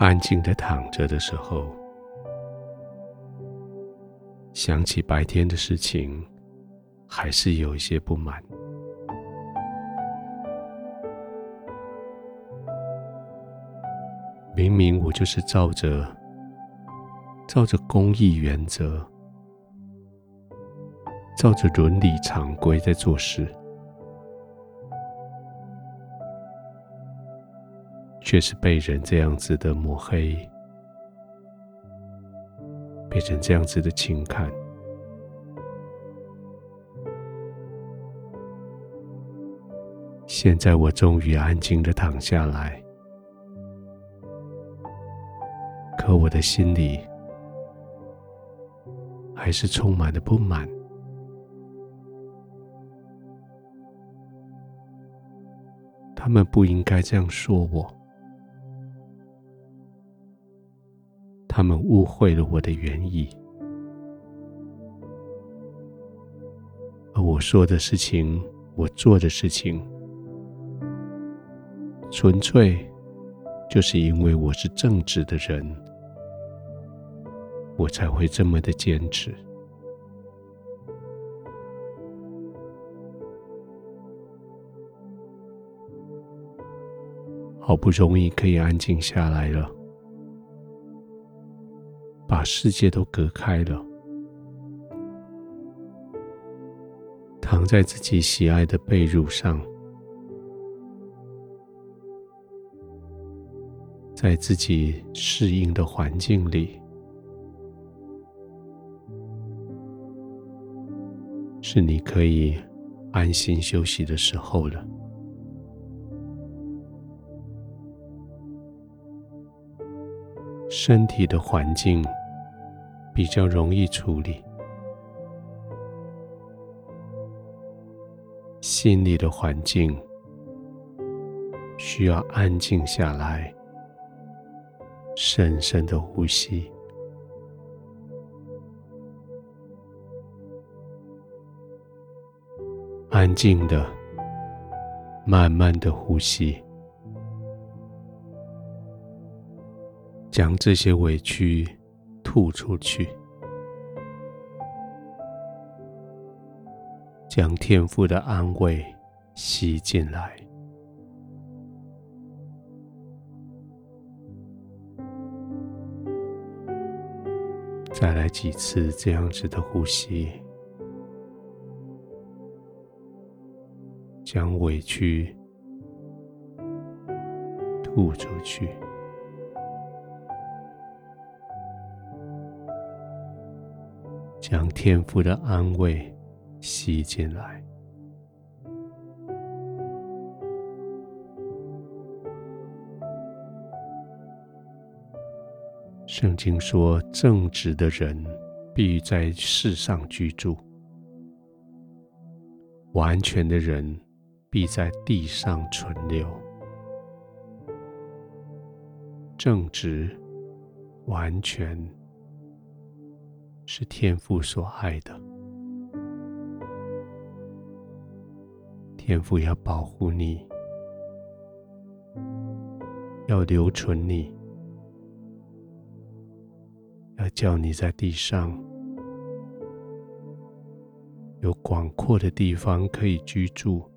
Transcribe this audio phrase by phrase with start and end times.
[0.00, 1.70] 安静的躺着的时候，
[4.54, 6.26] 想起白天的事情，
[7.06, 8.42] 还是有一些不满。
[14.56, 16.06] 明明我就是照着
[17.46, 19.06] 照着公益原则，
[21.36, 23.46] 照着伦理常规在做事。
[28.20, 30.36] 却是被人这样子的抹黑，
[33.08, 34.50] 变成这样子的轻看。
[40.26, 42.80] 现在我终于安静的躺下来，
[45.98, 47.00] 可我的心里
[49.34, 50.68] 还是充满了不满。
[56.14, 57.92] 他们不应该这样说我。
[61.52, 63.28] 他们误会了我的原意，
[67.12, 68.40] 而我说的事情，
[68.76, 69.84] 我做的事情，
[72.08, 72.88] 纯粹
[73.68, 75.76] 就是因为我是正直的人，
[77.76, 79.34] 我才会这么的坚持。
[87.58, 89.68] 好不容易可以安静下来了。
[92.30, 93.84] 把世界都隔开了，
[97.40, 99.60] 躺在自己喜爱的被褥上，
[104.14, 106.80] 在自己适应的环境里，
[111.60, 112.56] 是你可以
[113.10, 114.86] 安心休息的时候了。
[120.68, 122.00] 身体的环境。
[123.14, 124.42] 比较容易处理，
[128.60, 129.94] 心里的环境
[131.76, 133.52] 需要安静下来，
[135.16, 136.70] 深深的呼吸，
[143.10, 143.86] 安静的、
[145.26, 146.62] 慢慢的呼吸，
[150.30, 151.66] 将这些委屈。
[152.32, 153.08] 吐出去，
[157.28, 158.86] 将天父的安慰
[159.34, 160.36] 吸进来。
[167.92, 170.30] 再来几次这样子的呼吸，
[174.24, 175.36] 将委屈
[177.82, 178.68] 吐出去。
[184.50, 186.12] 将天父的安慰
[186.60, 187.62] 吸进来。
[196.04, 198.26] 圣经说：“正直的人
[198.74, 200.56] 必在世上居住，
[202.94, 204.00] 完全的人
[204.50, 206.26] 必在地上存留。”
[209.38, 210.10] 正直，
[211.06, 211.78] 完全。
[213.72, 215.16] 是天父所爱的，
[218.96, 220.44] 天父要保护你，
[223.28, 224.34] 要留存你，
[227.18, 228.60] 要叫你在地上
[231.38, 233.88] 有广阔的地方可以居住，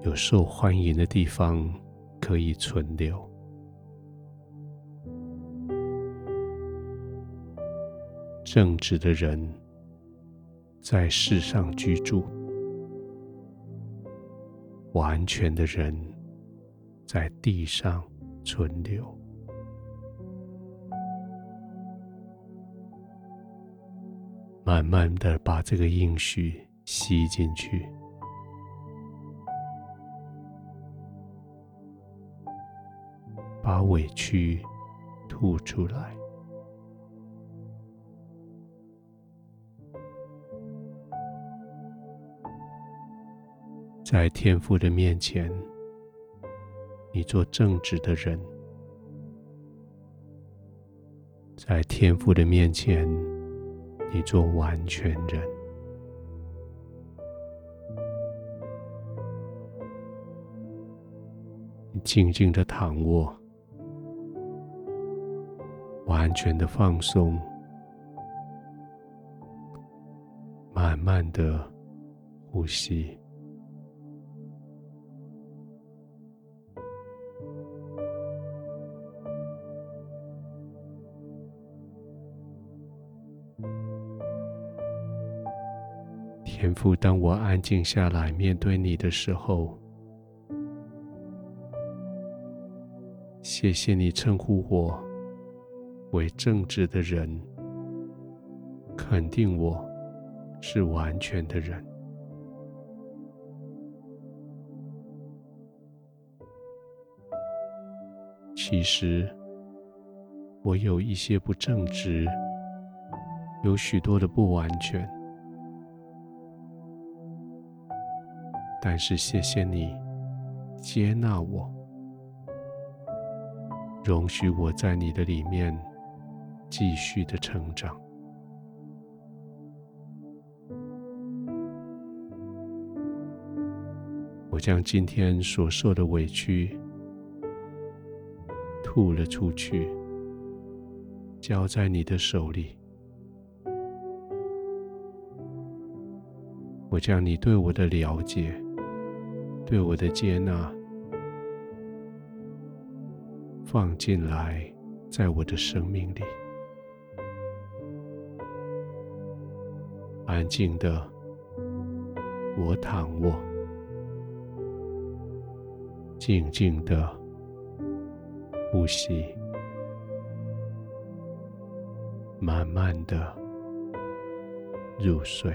[0.00, 1.70] 有受欢迎的地方
[2.22, 3.29] 可以存留。
[8.52, 9.40] 正直的人
[10.80, 12.26] 在世上居住，
[14.92, 15.96] 完全的人
[17.06, 18.02] 在地上
[18.42, 19.16] 存留。
[24.64, 27.88] 慢慢的把这个应许吸进去，
[33.62, 34.60] 把委屈
[35.28, 36.19] 吐出来。
[44.10, 45.48] 在天父的面前，
[47.14, 48.36] 你做正直的人；
[51.56, 53.08] 在天父的面前，
[54.12, 55.40] 你做完全人。
[61.92, 63.32] 你静静的躺卧，
[66.06, 67.40] 完全的放松，
[70.74, 71.64] 慢慢的
[72.50, 73.16] 呼吸。
[86.80, 89.78] 父，当我安静下来面对你的时候，
[93.42, 94.98] 谢谢你称呼我
[96.12, 97.38] 为正直的人，
[98.96, 99.86] 肯定我
[100.62, 101.84] 是完全的人。
[108.56, 109.30] 其实
[110.62, 112.26] 我有一些不正直，
[113.64, 115.06] 有许多的不完全。
[118.82, 119.94] 但是，谢谢你
[120.80, 121.70] 接纳我，
[124.02, 125.78] 容许我在你的里面
[126.70, 127.94] 继续的成长。
[134.48, 136.78] 我将今天所受的委屈
[138.82, 139.88] 吐了出去，
[141.38, 142.76] 交在你的手里。
[146.88, 148.52] 我将你对我的了解。
[149.70, 150.68] 对我的接纳
[153.64, 154.68] 放进来，
[155.08, 156.22] 在我的生命里，
[160.26, 161.08] 安静的，
[162.58, 163.32] 我躺卧，
[166.18, 167.08] 静静的
[168.72, 169.32] 呼吸，
[172.40, 173.32] 慢慢的
[174.98, 175.54] 入睡。